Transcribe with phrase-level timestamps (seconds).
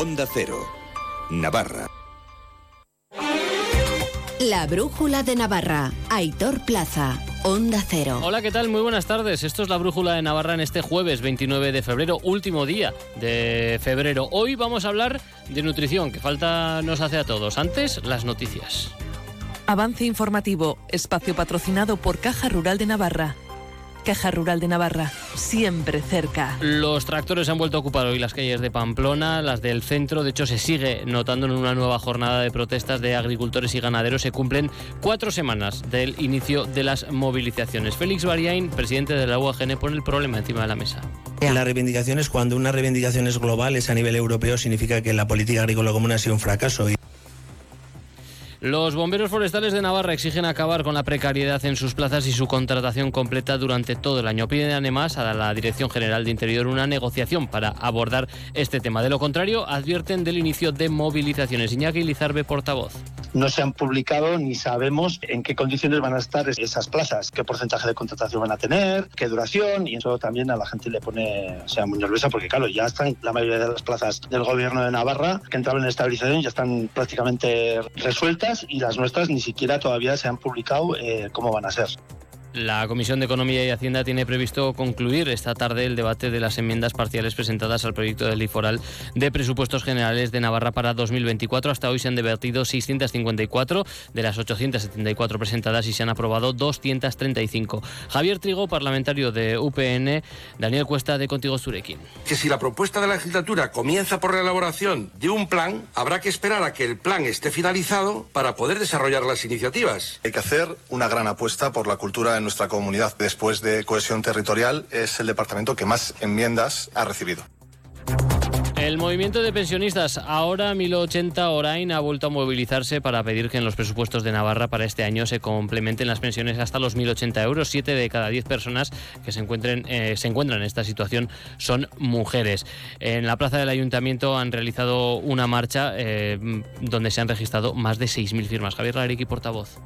[0.00, 0.66] Onda Cero,
[1.28, 1.86] Navarra.
[4.38, 8.18] La Brújula de Navarra, Aitor Plaza, Onda Cero.
[8.22, 8.70] Hola, ¿qué tal?
[8.70, 9.44] Muy buenas tardes.
[9.44, 13.78] Esto es la Brújula de Navarra en este jueves 29 de febrero, último día de
[13.82, 14.26] febrero.
[14.32, 15.20] Hoy vamos a hablar
[15.50, 17.58] de nutrición, que falta nos hace a todos.
[17.58, 18.90] Antes, las noticias.
[19.66, 23.36] Avance informativo, espacio patrocinado por Caja Rural de Navarra.
[24.04, 26.56] Caja Rural de Navarra, siempre cerca.
[26.60, 30.22] Los tractores han vuelto a ocupar hoy las calles de Pamplona, las del centro.
[30.22, 34.22] De hecho, se sigue notando en una nueva jornada de protestas de agricultores y ganaderos.
[34.22, 37.96] Se cumplen cuatro semanas del inicio de las movilizaciones.
[37.96, 41.00] Félix Bariain, presidente de la UAGN, pone el problema encima de la mesa.
[41.40, 45.26] La reivindicación es cuando una reivindicación es global, es a nivel europeo, significa que la
[45.26, 46.88] política agrícola común ha sido un fracaso.
[48.60, 52.46] Los bomberos forestales de Navarra exigen acabar con la precariedad en sus plazas y su
[52.46, 54.48] contratación completa durante todo el año.
[54.48, 59.02] Piden además a la Dirección General de Interior una negociación para abordar este tema.
[59.02, 61.72] De lo contrario, advierten del inicio de movilizaciones.
[61.72, 62.92] Iñaki Lizarbe, portavoz.
[63.32, 67.44] No se han publicado ni sabemos en qué condiciones van a estar esas plazas, qué
[67.44, 71.00] porcentaje de contratación van a tener, qué duración, y eso también a la gente le
[71.00, 74.42] pone, o sea, muy nerviosa porque, claro, ya están la mayoría de las plazas del
[74.42, 79.40] gobierno de Navarra que entraban en estabilización, ya están prácticamente resueltas y las nuestras ni
[79.40, 81.88] siquiera todavía se han publicado eh, cómo van a ser.
[82.52, 86.58] La Comisión de Economía y Hacienda tiene previsto concluir esta tarde el debate de las
[86.58, 88.80] enmiendas parciales presentadas al proyecto de ley foral
[89.14, 91.70] de presupuestos generales de Navarra para 2024.
[91.70, 97.84] Hasta hoy se han debatido 654 de las 874 presentadas y se han aprobado 235.
[98.08, 100.24] Javier Trigo, parlamentario de UPN,
[100.58, 101.98] Daniel Cuesta de Contigo Zurekin.
[102.26, 106.20] Que si la propuesta de la legislatura comienza por la elaboración de un plan, habrá
[106.20, 110.18] que esperar a que el plan esté finalizado para poder desarrollar las iniciativas.
[110.24, 113.14] Hay que hacer una gran apuesta por la cultura en nuestra comunidad.
[113.18, 117.44] Después de cohesión territorial, es el departamento que más enmiendas ha recibido.
[118.76, 123.64] El movimiento de pensionistas, ahora 1080 Orain, ha vuelto a movilizarse para pedir que en
[123.64, 127.68] los presupuestos de Navarra para este año se complementen las pensiones hasta los 1080 euros.
[127.68, 128.90] Siete de cada diez personas
[129.22, 131.28] que se, encuentren, eh, se encuentran en esta situación
[131.58, 132.64] son mujeres.
[133.00, 136.38] En la plaza del ayuntamiento han realizado una marcha eh,
[136.80, 138.74] donde se han registrado más de 6.000 firmas.
[138.74, 139.78] Javier Lariki, portavoz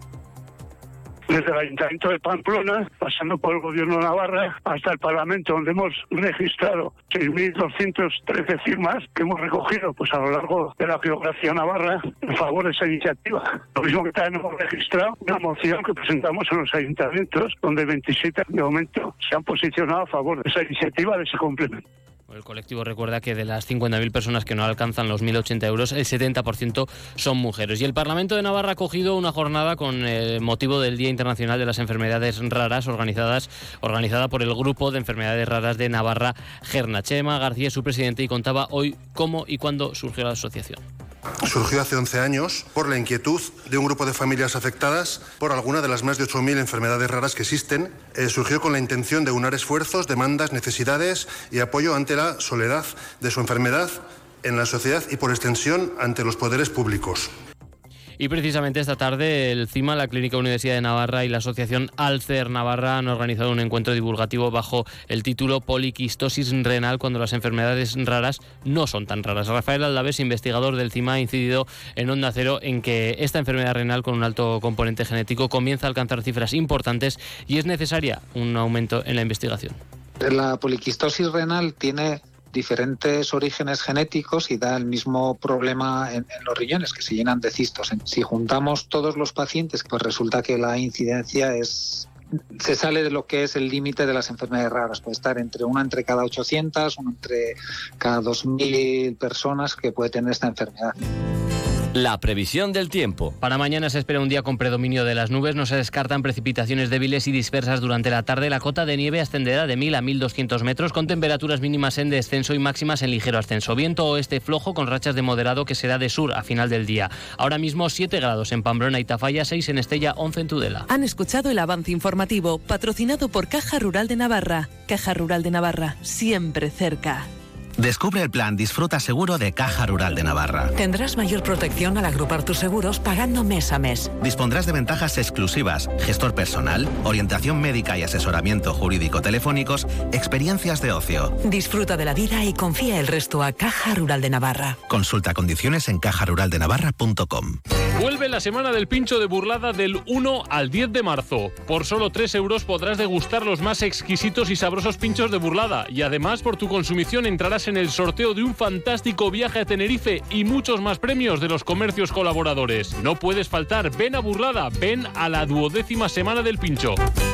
[1.29, 5.71] desde el Ayuntamiento de Pamplona, pasando por el Gobierno de Navarra, hasta el Parlamento, donde
[5.71, 12.01] hemos registrado 6.213 firmas que hemos recogido pues a lo largo de la geografía navarra
[12.21, 13.43] en favor de esa iniciativa.
[13.75, 18.43] Lo mismo que también hemos registrado una moción que presentamos en los ayuntamientos, donde 27
[18.49, 21.89] de momento se han posicionado a favor de esa iniciativa, de ese complemento.
[22.34, 26.05] El colectivo recuerda que de las 50.000 personas que no alcanzan los 1.080 euros, el
[26.05, 27.81] 70% son mujeres.
[27.81, 31.61] Y el Parlamento de Navarra ha cogido una jornada con el motivo del Día Internacional
[31.61, 33.49] de las Enfermedades Raras organizadas,
[33.83, 38.67] organizada por el Grupo de Enfermedades Raras de Navarra, Gernachema García, su presidente, y contaba
[38.71, 40.81] hoy cómo y cuándo surgió la asociación.
[41.47, 45.81] Surgió hace 11 años por la inquietud de un grupo de familias afectadas por alguna
[45.81, 47.93] de las más de 8.000 enfermedades raras que existen.
[48.15, 52.85] Eh, surgió con la intención de unar esfuerzos, demandas, necesidades y apoyo ante la soledad
[53.21, 53.91] de su enfermedad
[54.43, 57.31] en la sociedad y por extensión ante los poderes públicos.
[58.19, 62.51] Y precisamente esta tarde el CIMA, la Clínica Universidad de Navarra y la Asociación Alcer
[62.51, 68.41] Navarra han organizado un encuentro divulgativo bajo el título Poliquistosis renal cuando las enfermedades raras
[68.65, 69.49] no son tan raras.
[69.49, 71.67] Rafael Aldaves, investigador del CIMA, ha incidido
[71.97, 75.89] en Onda Cero en que esta enfermedad renal con un alto componente genético comienza a
[75.89, 79.75] alcanzar cifras importantes y es necesaria un aumento en la investigación.
[80.21, 82.21] La poliquistosis renal tiene
[82.55, 87.51] diferentes orígenes genéticos y da el mismo problema en, los riñones, que se llenan de
[87.51, 87.93] cistos.
[88.05, 92.09] Si juntamos todos los pacientes, pues resulta que la incidencia es
[92.59, 95.01] se sale de lo que es el límite de las enfermedades raras.
[95.01, 97.55] Puede estar entre una entre cada 800, una entre
[97.99, 100.95] cada 2.000 personas que puede tener esta enfermedad.
[101.94, 103.32] La previsión del tiempo.
[103.38, 105.55] Para mañana se espera un día con predominio de las nubes.
[105.55, 108.50] No se descartan precipitaciones débiles y dispersas durante la tarde.
[108.50, 112.52] La cota de nieve ascenderá de 1000 a 1200 metros con temperaturas mínimas en descenso
[112.52, 113.76] y máximas en ligero ascenso.
[113.76, 117.12] Viento oeste flojo con rachas de moderado que será de sur a final del día.
[117.38, 120.87] Ahora mismo 7 grados en Pamplona y Tafalla, 6 en Estella, 11 en Tudela.
[120.88, 124.69] Han escuchado el avance informativo patrocinado por Caja Rural de Navarra.
[124.88, 127.25] Caja Rural de Navarra, siempre cerca.
[127.76, 130.71] Descubre el plan Disfruta Seguro de Caja Rural de Navarra.
[130.76, 134.11] Tendrás mayor protección al agrupar tus seguros pagando mes a mes.
[134.23, 141.37] Dispondrás de ventajas exclusivas, gestor personal, orientación médica y asesoramiento jurídico telefónicos, experiencias de ocio.
[141.44, 144.79] Disfruta de la vida y confía el resto a Caja Rural de Navarra.
[144.88, 147.59] Consulta condiciones en cajaruraldenavarra.com.
[148.00, 151.53] Vuelve la semana del pincho de burlada del 1 al 10 de marzo.
[151.67, 155.87] Por solo 3 euros podrás degustar los más exquisitos y sabrosos pinchos de burlada.
[155.88, 160.22] Y además, por tu consumición entrarás en el sorteo de un fantástico viaje a Tenerife
[160.31, 162.94] y muchos más premios de los comercios colaboradores.
[163.02, 166.94] No puedes faltar, ven a burlada, ven a la duodécima semana del pincho.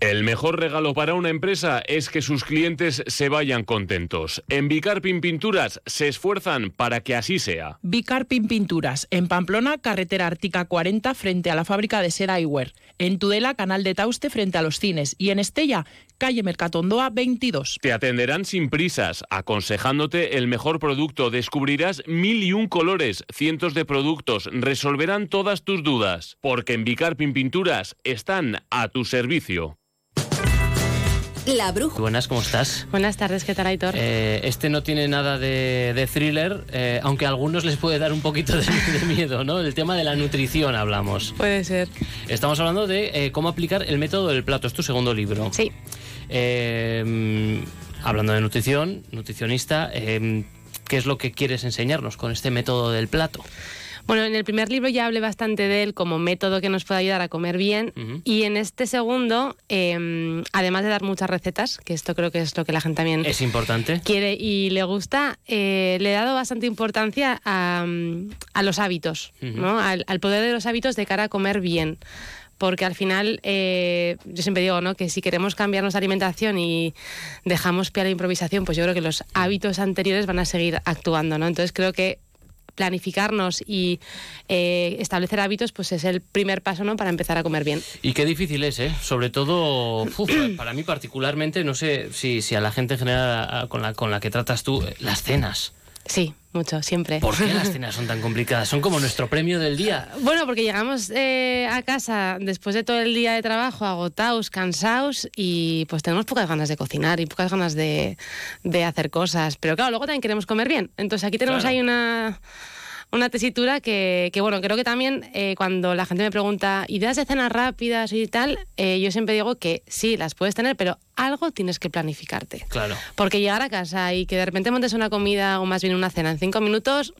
[0.00, 4.44] El mejor regalo para una empresa es que sus clientes se vayan contentos.
[4.50, 7.78] En Bicarpin Pinturas se esfuerzan para que así sea.
[7.80, 12.74] Bicarpin Pinturas, en Pamplona, carretera Ártica 40, frente a la fábrica de seda Iwer.
[12.98, 15.14] En Tudela, canal de Tauste, frente a los cines.
[15.16, 15.86] Y en Estella,
[16.18, 17.78] calle Mercatondoa 22.
[17.80, 21.30] Te atenderán sin prisas, aconsejándote el mejor producto.
[21.30, 24.50] Descubrirás mil y un colores, cientos de productos.
[24.52, 26.36] Resolverán todas tus dudas.
[26.42, 29.78] Porque en Bicarpin Pinturas están a tu servicio.
[31.46, 32.00] La bruja.
[32.00, 32.86] Buenas, ¿cómo estás?
[32.90, 33.94] Buenas tardes, ¿qué tal, Aitor?
[33.96, 38.12] Eh, este no tiene nada de, de thriller, eh, aunque a algunos les puede dar
[38.12, 39.60] un poquito de, de miedo, ¿no?
[39.60, 41.34] El tema de la nutrición hablamos.
[41.36, 41.88] Puede ser.
[42.26, 44.66] Estamos hablando de eh, cómo aplicar el método del plato.
[44.66, 45.50] Es tu segundo libro.
[45.52, 45.70] Sí.
[46.28, 47.62] Eh,
[48.02, 50.44] hablando de nutrición, nutricionista, eh,
[50.88, 53.44] ¿qué es lo que quieres enseñarnos con este método del plato?
[54.06, 57.00] Bueno, en el primer libro ya hablé bastante de él como método que nos puede
[57.00, 57.92] ayudar a comer bien.
[58.24, 62.56] Y en este segundo, eh, además de dar muchas recetas, que esto creo que es
[62.56, 64.00] lo que la gente también Es importante.
[64.04, 69.32] quiere y le gusta, eh, le he dado bastante importancia a, mm, a los hábitos.
[69.40, 69.78] ¿no?
[69.80, 71.98] al, al poder de los hábitos de cara a comer bien.
[72.58, 74.94] Porque al final, eh, yo siempre digo ¿no?
[74.94, 76.94] que si queremos cambiar nuestra alimentación y
[77.44, 80.80] dejamos pie a la improvisación, pues yo creo que los hábitos anteriores van a seguir
[80.86, 81.36] actuando.
[81.38, 81.46] ¿no?
[81.46, 82.18] Entonces creo que
[82.76, 83.98] planificarnos y
[84.48, 86.94] eh, establecer hábitos pues es el primer paso ¿no?
[86.96, 87.82] para empezar a comer bien.
[88.02, 88.92] Y qué difícil es, ¿eh?
[89.02, 93.48] Sobre todo, uf, para mí particularmente, no sé si, si a la gente en general
[93.50, 95.72] a- con la, con la que tratas tú, eh, las cenas.
[96.08, 97.20] Sí, mucho, siempre.
[97.20, 98.68] ¿Por qué las cenas son tan complicadas?
[98.68, 100.08] Son como nuestro premio del día.
[100.20, 105.28] Bueno, porque llegamos eh, a casa después de todo el día de trabajo, agotados, cansados
[105.36, 108.16] y pues tenemos pocas ganas de cocinar y pocas ganas de,
[108.62, 109.56] de hacer cosas.
[109.56, 110.90] Pero claro, luego también queremos comer bien.
[110.96, 111.74] Entonces aquí tenemos Claro.
[111.74, 112.40] ahí una,
[113.12, 117.16] una tesitura que, que, bueno, creo que también eh, cuando la gente me pregunta ideas
[117.16, 120.98] de cenas rápidas y tal, eh, yo siempre digo que sí, las puedes tener, pero
[121.14, 122.66] algo tienes que planificarte.
[122.68, 122.94] Claro.
[123.14, 126.10] Porque llegar a casa y que de repente montes una comida o más bien una
[126.10, 127.14] cena en cinco minutos,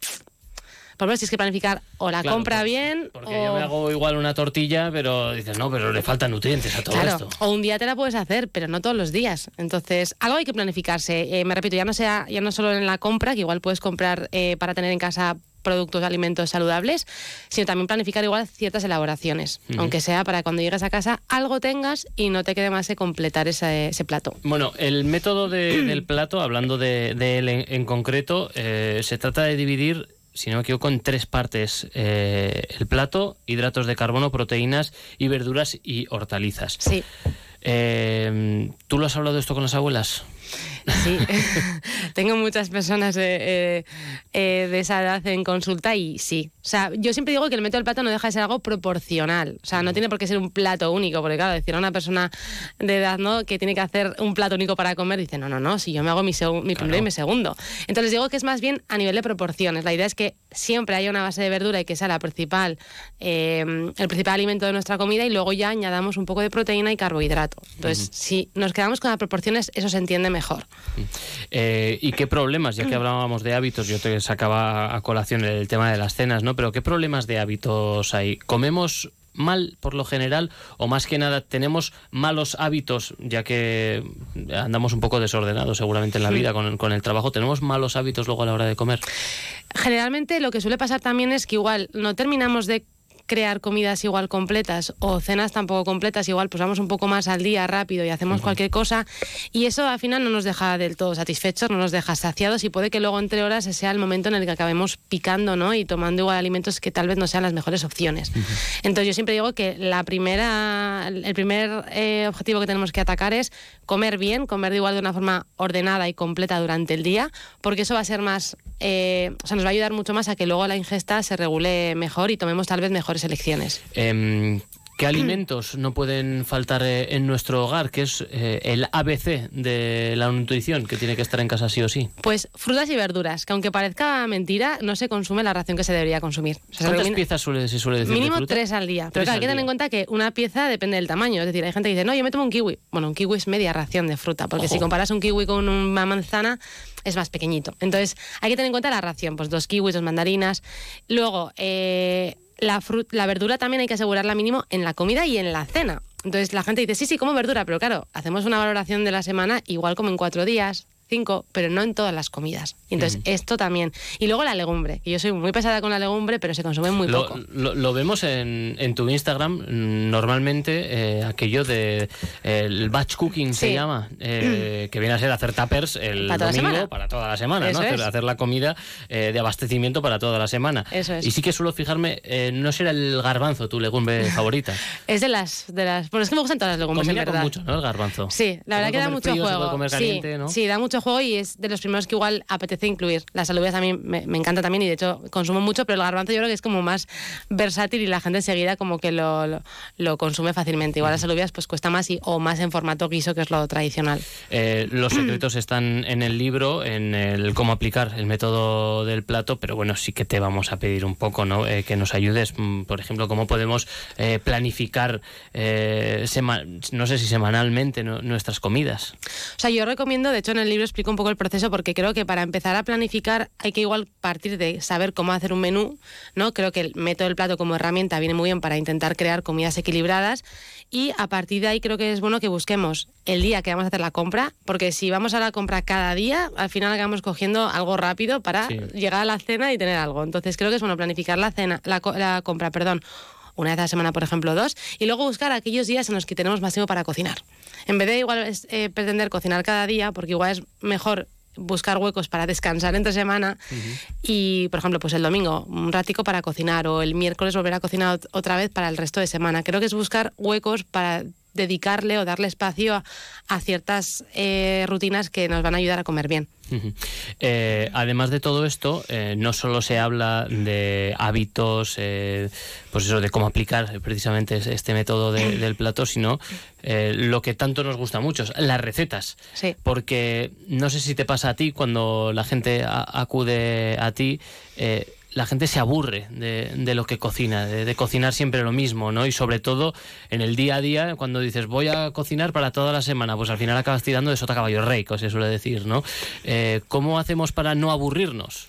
[0.96, 3.44] por lo menos tienes que planificar o la Claro, compra pues, bien Porque o...
[3.44, 6.94] yo me hago igual una tortilla, pero dices, no, pero le faltan nutrientes a todo
[6.94, 7.28] Claro, esto.
[7.38, 9.50] o un día te la puedes hacer, pero no todos los días.
[9.58, 11.38] Entonces, algo hay que planificarse.
[11.40, 13.80] Eh, me repito, ya no sea, ya no solo en la compra, que igual puedes
[13.80, 15.36] comprar eh, para tener en casa
[15.66, 17.06] productos alimentos saludables,
[17.50, 22.06] sino también planificar igual ciertas elaboraciones, aunque sea para cuando llegues a casa algo tengas
[22.16, 24.34] y no te quede más que completar ese, ese plato.
[24.44, 29.18] Bueno, el método de- del plato, hablando de, de él en, en concreto, eh, se
[29.18, 31.88] trata de dividir, si no me equivoco, en tres partes.
[31.94, 36.76] Eh, el plato, hidratos de carbono, proteínas y verduras y hortalizas.
[36.78, 37.02] Sí.
[37.68, 40.22] Eh, ¿Tú lo has hablado de esto con las abuelas?
[41.02, 41.18] Sí,
[42.14, 43.84] tengo muchas personas de, eh,
[44.32, 46.50] eh, de esa edad en consulta y sí.
[46.64, 48.60] O sea, yo siempre digo que el método del plato no deja de ser algo
[48.60, 49.58] proporcional.
[49.62, 51.92] O sea, no tiene por qué ser un plato único, porque claro, decir a una
[51.92, 52.30] persona
[52.78, 53.44] de edad ¿no?
[53.44, 56.02] que tiene que hacer un plato único para comer, dice, no, no, no, si yo
[56.02, 57.56] me hago mi, mi primero y mi segundo.
[57.88, 59.84] Entonces digo que es más bien a nivel de proporciones.
[59.84, 62.78] La idea es que siempre haya una base de verdura y que sea la principal,
[63.20, 63.64] eh,
[63.96, 66.96] el principal alimento de nuestra comida y luego ya añadamos un poco de proteína y
[66.96, 67.62] carbohidrato.
[67.76, 70.66] Entonces, si nos quedamos con las proporciones, eso se entiende mejor.
[71.50, 72.76] Eh, ¿Y qué problemas?
[72.76, 76.42] Ya que hablábamos de hábitos, yo te sacaba a colación el tema de las cenas,
[76.42, 76.54] ¿no?
[76.54, 78.36] Pero ¿qué problemas de hábitos hay?
[78.36, 84.02] ¿Comemos mal por lo general o más que nada tenemos malos hábitos, ya que
[84.54, 87.32] andamos un poco desordenados seguramente en la vida con, con el trabajo?
[87.32, 89.00] ¿Tenemos malos hábitos luego a la hora de comer?
[89.74, 92.84] Generalmente lo que suele pasar también es que igual no terminamos de
[93.26, 97.42] crear comidas igual completas o cenas tampoco completas, igual pues vamos un poco más al
[97.42, 99.06] día rápido y hacemos cualquier cosa
[99.52, 102.70] y eso al final no nos deja del todo satisfechos, no nos deja saciados y
[102.70, 105.74] puede que luego entre horas sea el momento en el que acabemos picando ¿no?
[105.74, 108.32] y tomando igual alimentos que tal vez no sean las mejores opciones.
[108.82, 113.34] Entonces yo siempre digo que la primera, el primer eh, objetivo que tenemos que atacar
[113.34, 113.52] es
[113.86, 117.30] comer bien, comer de igual de una forma ordenada y completa durante el día,
[117.60, 120.28] porque eso va a ser más, eh, o sea, nos va a ayudar mucho más
[120.28, 123.82] a que luego la ingesta se regule mejor y tomemos tal vez mejores elecciones.
[123.94, 124.60] Em,
[124.96, 127.90] ¿Qué alimentos no pueden faltar eh, en nuestro hogar?
[127.90, 131.82] Que es eh, el ABC de la nutrición que tiene que estar en casa sí
[131.82, 132.08] o sí.
[132.22, 135.92] Pues frutas y verduras, que aunque parezca mentira, no se consume la ración que se
[135.92, 136.56] debería consumir.
[136.70, 138.14] O sea, se ¿Cuántas piezas suele, se suele decir?
[138.14, 139.10] de Mínimo tres al día.
[139.12, 141.42] Pero claro, hay que tener en cuenta que una pieza depende del tamaño.
[141.42, 142.78] Es decir, hay gente que dice, no, yo me tomo un kiwi.
[142.90, 146.06] Bueno, un kiwi es media ración de fruta, porque si comparas un kiwi con una
[146.06, 146.58] manzana,
[147.04, 147.74] es más pequeñito.
[147.80, 150.62] Entonces, hay que tener en cuenta la ración, pues dos kiwis, dos mandarinas.
[151.06, 155.52] Luego, eh, la, la verdura también hay que asegurarla mínimo en la comida y en
[155.52, 156.02] la cena.
[156.24, 159.22] Entonces, la gente dice, sí, sí, como verdura, pero claro, hacemos una valoración de la
[159.22, 162.76] semana igual como en cuatro días, cinco, pero no en todas las comidas.
[162.88, 163.92] Y entonces, esto también.
[164.18, 167.08] Y luego la legumbre, yo soy muy pesada con la legumbre, pero se consume muy
[167.08, 167.40] Lo, poco.
[167.52, 170.86] lo- lo vemos en, en tu Instagram, mm, normalmente
[171.18, 172.08] eh, aquello de
[172.42, 176.88] el batch cooking se llama, eh, que viene a ser hacer tuppers el Para domingo
[176.88, 178.76] para toda la semana, Hacer, la comida
[179.08, 180.84] eh, de abastecimiento para toda la semana.
[180.90, 181.26] Eso es.
[181.26, 184.74] Y sí que suelo fijarme, eh, no será el garbanzo tu legumbre favorita.
[185.06, 186.10] Es de las, de las.
[186.10, 187.44] Bueno, es que me gustan todas las legumbres, Combina en con verdad.
[187.44, 187.74] mucho, ¿no?
[187.74, 188.28] El garbanzo.
[188.30, 189.58] Sí, la verdad que da mucho frío, se juego.
[189.58, 190.48] puede comer sí, caliente, ¿no?
[190.48, 193.24] sí, da mucho juego y es de los primeros que igual apetece incluir.
[193.32, 196.32] Las alubias también me, me encanta también y de hecho consumo mucho, pero el garbanzo
[196.32, 197.08] yo creo que es como más
[197.48, 199.62] versátil y la gente enseguida como que lo, lo,
[199.96, 200.98] lo consume fácilmente.
[200.98, 203.66] Igual las alubias pues cuesta más y, o más en formato guiso, que es lo
[203.68, 204.20] tradicional.
[204.50, 209.56] Eh, los secretos están en el libro, en el cómo aplicar el método del plato,
[209.56, 211.66] pero bueno, sí que te vamos a pedir un poco, ¿no?
[211.66, 213.86] Eh, que nos ayudes, mm, por ejemplo, cómo podemos
[214.16, 215.20] eh, planificar,
[215.52, 218.20] no sé si semanalmente, ¿no?
[218.22, 219.14] nuestras comidas.
[219.56, 221.92] O sea, yo recomiendo, de hecho en el libro explico un poco el proceso porque
[221.92, 225.60] creo que para empezar a planificar hay que igual partir de saber cómo hacer un
[225.60, 225.98] menú,
[226.34, 226.52] ¿no?
[226.54, 229.76] Creo que el método del plato como herramienta viene muy bien para intentar crear comidas
[229.76, 230.44] equilibradas
[230.90, 233.84] y a partir de ahí creo que es bueno que busquemos el día que vamos
[233.84, 237.22] a hacer la compra, porque si vamos a la compra cada día, al final acabamos
[237.22, 238.78] cogiendo algo rápido para Sí.
[238.94, 240.22] llegar a la cena y tener algo.
[240.22, 243.02] Entonces creo que es bueno planificar la cena, la, la compra, perdón,
[243.56, 246.26] una vez a la semana, por ejemplo, dos, y luego buscar aquellos días en los
[246.26, 247.38] que tenemos más tiempo para cocinar.
[247.86, 251.26] En vez de igual es, eh, pretender cocinar cada día, porque igual es mejor
[251.58, 253.56] buscar huecos para descansar entre semana
[254.22, 257.80] y, por ejemplo, pues el domingo un ratico para cocinar o el miércoles volver a
[257.80, 259.62] cocinar ot- otra vez para el resto de semana.
[259.62, 261.24] Creo que es buscar huecos para
[261.56, 263.04] dedicarle o darle espacio a,
[263.48, 266.48] a ciertas eh, rutinas que nos van a ayudar a comer bien.
[267.38, 272.48] Eh, además de todo esto, eh, no solo se habla de hábitos, eh,
[272.90, 276.40] pues eso, de cómo aplicar precisamente es- este método de- del plato, sino
[276.82, 279.36] lo que tanto nos gusta mucho, las recetas.
[279.54, 279.74] Sí.
[279.82, 284.40] Porque no sé si te pasa a ti cuando la gente a- acude a ti.
[285.36, 289.26] La gente se aburre de, lo que cocina, de, cocinar siempre lo mismo, ¿no?
[289.26, 289.92] Y sobre todo
[290.30, 293.50] en el día a día, cuando dices voy a cocinar para toda la semana, pues
[293.50, 296.02] al final acabas tirando de sota caballo rey, como se suele decir, ¿no?
[296.44, 298.66] Eh, ¿Cómo hacemos para no aburrirnos?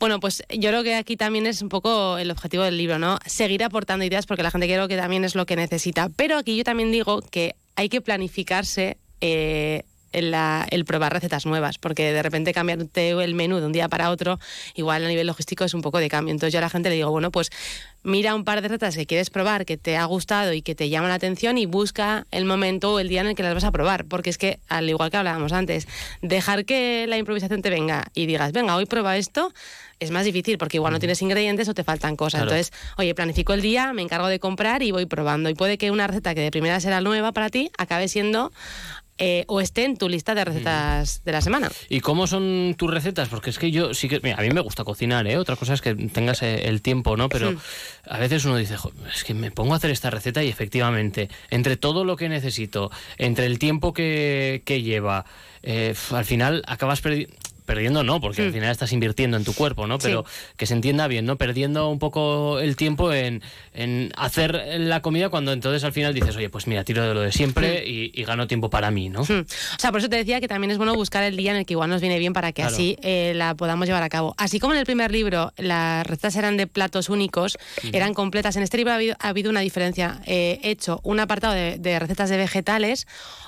[0.00, 3.20] Bueno, pues yo creo que aquí también es un poco el objetivo del libro, ¿no?
[3.24, 6.08] Seguir aportando ideas porque la gente creo que también es lo que necesita.
[6.16, 11.78] Pero aquí yo también digo que hay que planificarse eh, la- el probar recetas nuevas,
[11.78, 14.38] porque de repente cambiarte el menú de un día para otro,
[14.74, 16.32] igual a nivel logístico es un poco de cambio.
[16.32, 17.50] Entonces yo a la gente le digo, bueno, pues
[18.02, 20.88] mira un par de recetas que quieres probar, que te ha gustado y que te
[20.88, 23.64] llaman la atención y busca el momento o el día en el que las vas
[23.64, 25.86] a probar, porque es que, al igual que hablábamos antes,
[26.22, 29.52] dejar que la improvisación te venga y digas, venga, hoy prueba esto,
[30.00, 32.40] es más difícil porque igual no tienes ingredientes o te faltan cosas.
[32.40, 32.52] Claro.
[32.56, 35.50] Entonces, oye, planifico el día, me encargo de comprar y voy probando.
[35.50, 38.50] Y puede que una receta que de primera será nueva para ti acabe siendo
[39.20, 41.70] eh, o esté en tu lista de recetas de la semana.
[41.88, 43.28] ¿Y cómo son tus recetas?
[43.28, 44.18] Porque es que yo sí que...
[44.22, 45.36] Mira, a mí me gusta cocinar, ¿eh?
[45.36, 47.28] Otra cosa es que tengas eh, el tiempo, ¿no?
[47.28, 47.58] Pero Mm.
[48.08, 51.28] a veces uno dice, "Jo, es que me pongo a hacer esta receta y efectivamente,
[51.50, 55.24] entre todo lo que necesito, entre el tiempo que, que lleva,
[55.62, 57.34] eh, al final acabas perdiendo...
[57.70, 58.52] Perdiendo no, porque al Mm.
[58.52, 59.94] final estás invirtiendo en tu cuerpo, ¿no?
[60.00, 60.08] Sí.
[60.08, 60.24] Pero
[60.56, 61.36] que se entienda bien, ¿no?
[61.36, 63.42] Perdiendo un poco el tiempo en,
[63.74, 67.20] en hacer la comida cuando entonces al final dices, oye, pues mira, tiro de lo
[67.20, 69.20] de siempre y, y gano tiempo para mí, ¿no?
[69.22, 69.42] Hmm.
[69.42, 71.64] O sea, por eso te decía que también es bueno buscar el día en el
[71.66, 72.74] que igual nos viene bien para que Claro.
[72.74, 74.34] así eh, la podamos llevar a cabo.
[74.36, 77.56] Así como en el primer libro las recetas eran de platos únicos,
[77.92, 80.20] eran completas, en este libro ha habido, ha habido una diferencia.
[80.26, 83.06] Eh, he hecho un apartado de, de recetas de vegetales,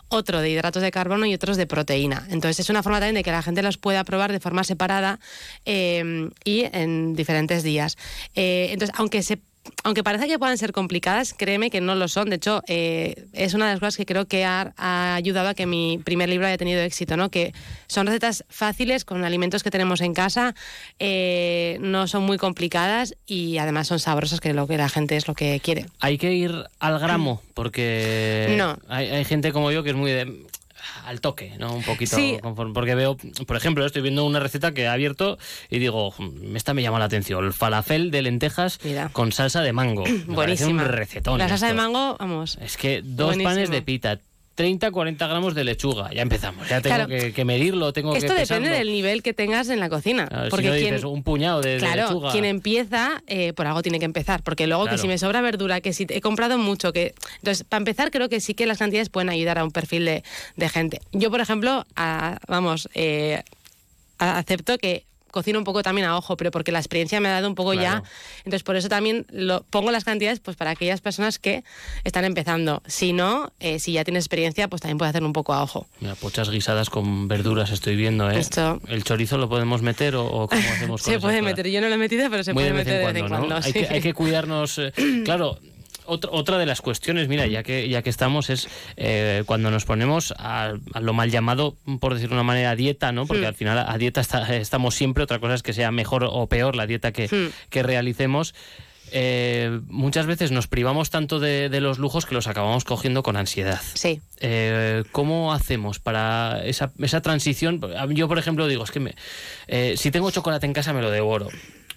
[0.08, 2.26] otro de hidratos de carbono y otros de proteína.
[2.30, 5.18] Entonces es una forma también de que la gente los pueda probar de forma separada
[5.64, 7.96] eh, y en diferentes días.
[8.34, 9.38] Eh, entonces, aunque se
[9.84, 12.28] aunque parece que puedan ser complicadas, créeme que no lo son.
[12.30, 15.54] De hecho, eh, es una de las cosas que creo que ha, ha ayudado a
[15.54, 17.30] que mi primer libro haya tenido éxito, ¿no?
[17.30, 17.54] Que
[17.86, 20.56] son recetas fáciles con alimentos que tenemos en casa,
[20.98, 25.28] eh, no son muy complicadas y además son sabrosas, que lo que la gente es
[25.28, 25.86] lo que quiere.
[26.00, 28.76] Hay que ir al gramo, porque No.
[28.88, 30.42] hay, hay gente como yo que es muy de...
[31.04, 31.74] al toque, ¿no?
[31.74, 32.38] Un poquito Sí.
[32.42, 35.38] conforme- porque veo, por ejemplo, estoy viendo una receta que he abierto
[35.70, 38.78] y digo, "Mm, esta me llama la atención, el falafel de lentejas
[39.12, 40.04] con salsa de mango.
[40.26, 40.84] Me parece un Buenísima.
[40.84, 41.38] recetón.
[41.38, 42.58] La salsa de mango, vamos.
[42.60, 43.50] Es que dos Buenísimo.
[43.50, 44.18] panes de pita,
[44.54, 46.68] 30, 40 gramos de lechuga, ya empezamos.
[46.68, 47.08] Ya tengo Claro.
[47.08, 48.78] que, que medirlo, tengo Esto que depende pesarlo.
[48.78, 50.28] del nivel que tengas en la cocina.
[50.44, 52.32] Si porque no quien, dices un puñado de, de Claro, lechuga.
[52.32, 54.42] quien empieza, eh, por algo tiene que empezar.
[54.42, 57.14] Porque luego que si me sobra verdura, que si he comprado mucho, que.
[57.38, 60.22] Entonces, para empezar, creo que sí que las cantidades pueden ayudar a un perfil de,
[60.56, 61.00] de gente.
[61.12, 63.42] Yo, por ejemplo, a- vamos, eh,
[64.18, 67.48] acepto que cocino un poco también a ojo, pero porque la experiencia me ha dado
[67.48, 68.04] un poco Claro.
[68.04, 68.10] ya.
[68.44, 71.64] Entonces, por eso también lo, pongo las cantidades pues para aquellas personas que
[72.04, 72.80] están empezando.
[72.86, 75.86] Si no, eh, si ya tienes experiencia, pues también puedes hacerlo un poco a ojo.
[76.00, 78.38] Mira, pochas guisadas con verduras estoy viendo, ¿eh?
[78.38, 81.66] Esto- ¿El chorizo lo podemos meter o, o cómo hacemos con Se puede meter.
[81.68, 83.46] Yo no lo he metido, pero se Muy puede meter de vez en cuando, ¿no?
[83.48, 83.66] cuando.
[83.66, 83.80] Hay, sí.
[83.80, 84.78] que, hay que cuidarnos.
[84.78, 84.92] eh,
[85.24, 85.58] claro,
[86.06, 89.84] otra, otra de las cuestiones, mira, ya que, ya que estamos, es eh, cuando nos
[89.84, 93.26] ponemos a, a lo mal llamado, por decirlo de una manera, dieta, ¿no?
[93.26, 93.46] Porque Hmm.
[93.48, 96.76] al final a dieta está- estamos siempre, otra cosa es que sea mejor o peor
[96.76, 97.52] la dieta que, Hmm.
[97.70, 98.54] que realicemos.
[99.14, 103.36] Eh, muchas veces nos privamos tanto de, de los lujos que los acabamos cogiendo con
[103.36, 103.78] ansiedad.
[103.92, 104.22] Sí.
[104.40, 107.78] Eh, ¿Cómo hacemos para esa, esa transición?
[108.14, 109.14] Yo, por ejemplo, digo, es que me,
[109.68, 111.48] eh, si tengo chocolate en casa me lo devoro.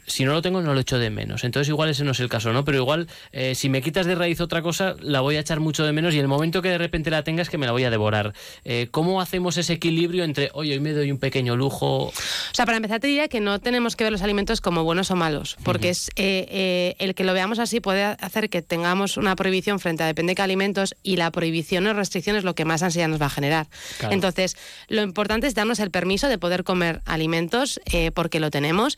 [0.08, 1.44] Si no lo tengo, no lo echo de menos.
[1.44, 2.64] Entonces, igual ese no es el caso, ¿no?
[2.64, 5.84] Pero igual, eh, si me quitas de raíz otra cosa, la voy a echar mucho
[5.84, 7.84] de menos y el momento que de repente la tenga es que me la voy
[7.86, 8.34] a devorar.
[8.64, 12.06] Eh, ¿Cómo hacemos ese equilibrio entre, oye, hoy me doy un pequeño lujo?
[12.06, 12.14] O
[12.52, 15.16] sea, para empezar te diría que no tenemos que ver los alimentos como buenos o
[15.16, 19.80] malos, porque es eh, el que lo veamos así puede hacer que tengamos una prohibición
[19.80, 22.84] frente a depende de qué alimentos y la prohibición o restricción es lo que más
[22.84, 23.68] ansiedad nos va a generar.
[23.98, 24.14] Claro.
[24.14, 24.56] Entonces,
[24.88, 27.80] lo importante es darnos el permiso de poder comer alimentos
[28.14, 28.98] porque lo tenemos.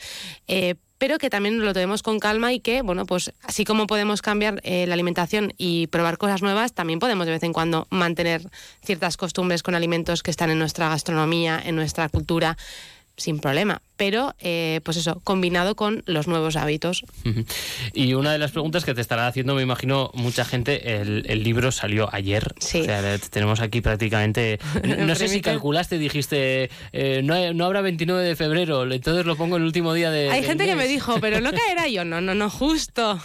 [0.97, 4.59] Pero que también lo tomemos con calma y que, bueno, pues así como podemos cambiar
[4.63, 8.49] eh, la alimentación y probar cosas nuevas, también podemos de vez en cuando mantener
[8.83, 12.57] ciertas costumbres con alimentos que están en nuestra gastronomía, en nuestra cultura,
[13.15, 13.81] sin problema.
[13.97, 17.03] Pero, eh, pues eso, combinado con los nuevos hábitos.
[17.93, 21.43] Y una de las preguntas que te estará haciendo, me imagino, mucha gente, el, el
[21.43, 22.53] libro salió ayer.
[22.59, 22.81] Sí.
[22.81, 24.59] O sea, tenemos aquí prácticamente...
[24.83, 29.25] No, no sé si calculaste, dijiste, eh, no, hay- no habrá 29 de febrero, entonces
[29.25, 30.29] lo pongo el último día de...
[30.29, 32.05] Hay gente que me dijo, pero no caerá yo.
[32.05, 33.19] No, no, no, justo.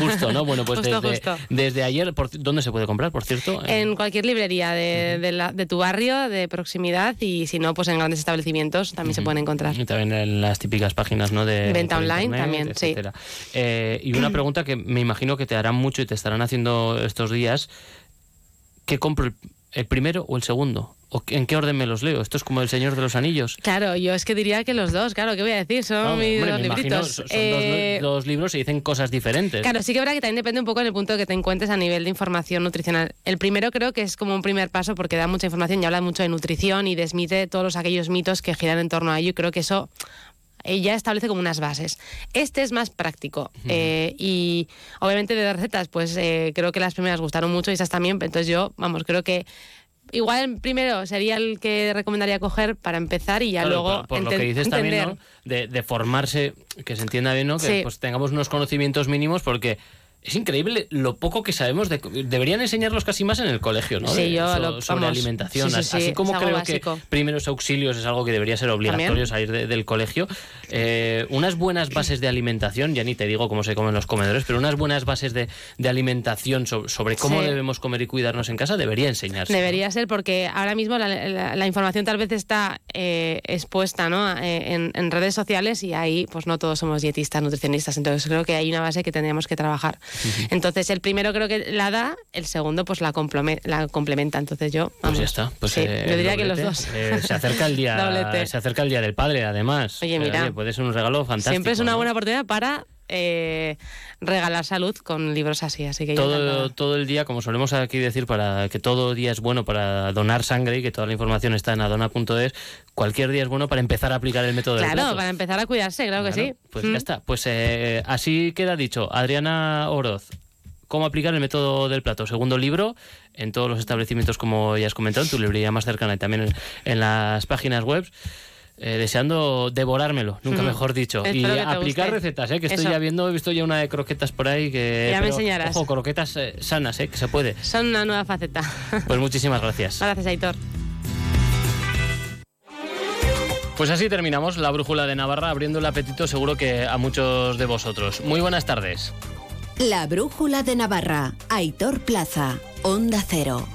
[0.00, 0.44] Justo, ¿no?
[0.44, 1.36] Bueno, pues Justo, desde, justo.
[1.50, 3.62] desde ayer, por, ¿dónde se puede comprar, por cierto?
[3.66, 7.88] En cualquier librería de, de la- de tu barrio, de proximidad, y si no, pues
[7.88, 9.74] en grandes establecimientos también se pueden encontrar.
[9.98, 11.46] También en las típicas páginas, ¿no?
[11.46, 12.86] De Venta online internet, también, sí.
[12.86, 13.12] etcétera.
[13.54, 16.98] Eh, y una pregunta que me imagino que te harán mucho y te estarán haciendo
[17.04, 17.68] estos días.
[18.84, 19.34] ¿Qué compro, el,
[19.72, 20.95] el primero o el segundo?
[21.08, 22.20] ¿O en qué orden me los leo?
[22.20, 23.56] Esto es como el Señor de los Anillos.
[23.62, 25.84] Claro, yo es que diría que los dos, claro, ¿qué voy a decir?
[25.84, 27.14] Son No, mis hombre, dos me libritos.
[27.14, 29.62] son Eh, dos, dos libros y dicen cosas diferentes.
[29.62, 31.76] Claro, sí que habrá que también depende un poco del punto que te encuentres a
[31.76, 33.14] nivel de información nutricional.
[33.24, 36.00] El primero creo que es como un primer paso porque da mucha información y habla
[36.00, 39.30] mucho de nutrición y desmite todos los, aquellos mitos que giran en torno a ello
[39.30, 39.88] y creo que eso
[40.64, 41.98] eh, ya establece como unas bases.
[42.32, 44.66] Este es más práctico eh, y
[45.00, 48.48] obviamente de recetas pues eh, creo que las primeras gustaron mucho y esas también, entonces
[48.48, 49.46] yo, vamos, creo que...
[50.12, 54.20] Igual primero sería el que recomendaría coger para empezar y ya Claro, luego por, por
[54.22, 55.16] lo que dices también, entender.
[55.18, 55.22] ¿no?
[55.44, 57.58] De, de formarse, que se entienda bien, ¿no?
[57.58, 57.80] Que Sí.
[57.82, 59.78] pues tengamos unos conocimientos mínimos porque
[60.26, 61.88] es increíble lo poco que sabemos.
[61.88, 64.08] De, deberían enseñarlos casi más en el colegio, ¿no?
[64.08, 65.70] Sí, De- yo so- lo- sobre vamos, alimentación.
[65.70, 66.96] sí, sí, sí, Así como creo básico.
[66.96, 69.26] que primeros auxilios es algo que debería ser obligatorio También.
[69.26, 70.26] salir de- del colegio.
[70.70, 74.44] Eh, unas buenas bases de alimentación, ya ni te digo cómo se comen los comedores,
[74.46, 78.56] pero unas buenas bases de, de alimentación so- sobre cómo debemos comer y cuidarnos en
[78.56, 79.52] casa debería enseñarse.
[79.52, 84.36] Debería ser porque ahora mismo la, la- la información tal vez está eh, expuesta ¿no?
[84.38, 88.44] Eh, en, en redes sociales y ahí pues no todos somos dietistas, nutricionistas, entonces creo
[88.44, 89.98] que hay una base que tendríamos que trabajar.
[90.50, 93.12] Entonces el primero creo que la da, el segundo pues la,
[93.64, 94.92] la complementa, entonces yo...
[95.00, 95.52] Pues ya está.
[95.58, 96.88] Pues, sí, eh, yo diría que los dos.
[96.94, 97.96] Eh, se acerca el día,
[98.46, 100.02] se acerca el día del padre, además.
[100.02, 100.50] Oye, mira.
[100.52, 101.52] puede ser un regalo fantástico.
[101.52, 101.96] Siempre es una ¿no?
[101.98, 103.76] buena oportunidad para eh,
[104.20, 108.26] regalar salud con libros así, así que Todo, todo el día, como solemos aquí decir,
[108.26, 111.72] para que todo día es bueno para donar sangre y que toda la información está
[111.72, 112.52] en adona.es,
[112.94, 115.16] cualquier día es bueno para empezar a aplicar el método del Claro, plato.
[115.16, 116.54] para empezar a cuidarse, claro, que Claro, sí.
[116.70, 116.92] Pues Mm.
[116.92, 117.20] ya está.
[117.20, 119.08] Pues eh, así queda dicho.
[119.12, 120.30] Adriana Oroz.
[120.88, 122.28] ¿Cómo aplicar el método del plato?
[122.28, 122.94] Segundo libro,
[123.34, 126.42] en todos los establecimientos, como ya has comentado, en tu librería más cercana y también
[126.44, 128.06] en, en las páginas web.
[128.78, 131.24] Eh, deseando devorármelo, nunca mejor dicho.
[131.24, 132.20] Espero y aplicar guste.
[132.20, 132.60] recetas, ¿eh?
[132.60, 132.92] que estoy Eso.
[132.92, 135.08] ya viendo, he visto ya una de croquetas por ahí que...
[135.10, 135.74] Ya me enseñarás.
[135.74, 137.08] Ojo, croquetas eh, sanas, ¿eh?
[137.08, 137.56] que se puede.
[137.62, 138.60] Son una nueva faceta.
[139.06, 140.00] Pues muchísimas gracias.
[140.00, 140.54] Gracias, Aitor.
[143.76, 147.66] Pues así terminamos la brújula de Navarra, abriendo el apetito seguro que a muchos de
[147.66, 148.22] vosotros.
[148.24, 149.12] Muy buenas tardes.
[149.78, 151.34] La brújula de Navarra.
[151.50, 152.58] Aitor Plaza.
[152.82, 153.68] Onda Cero.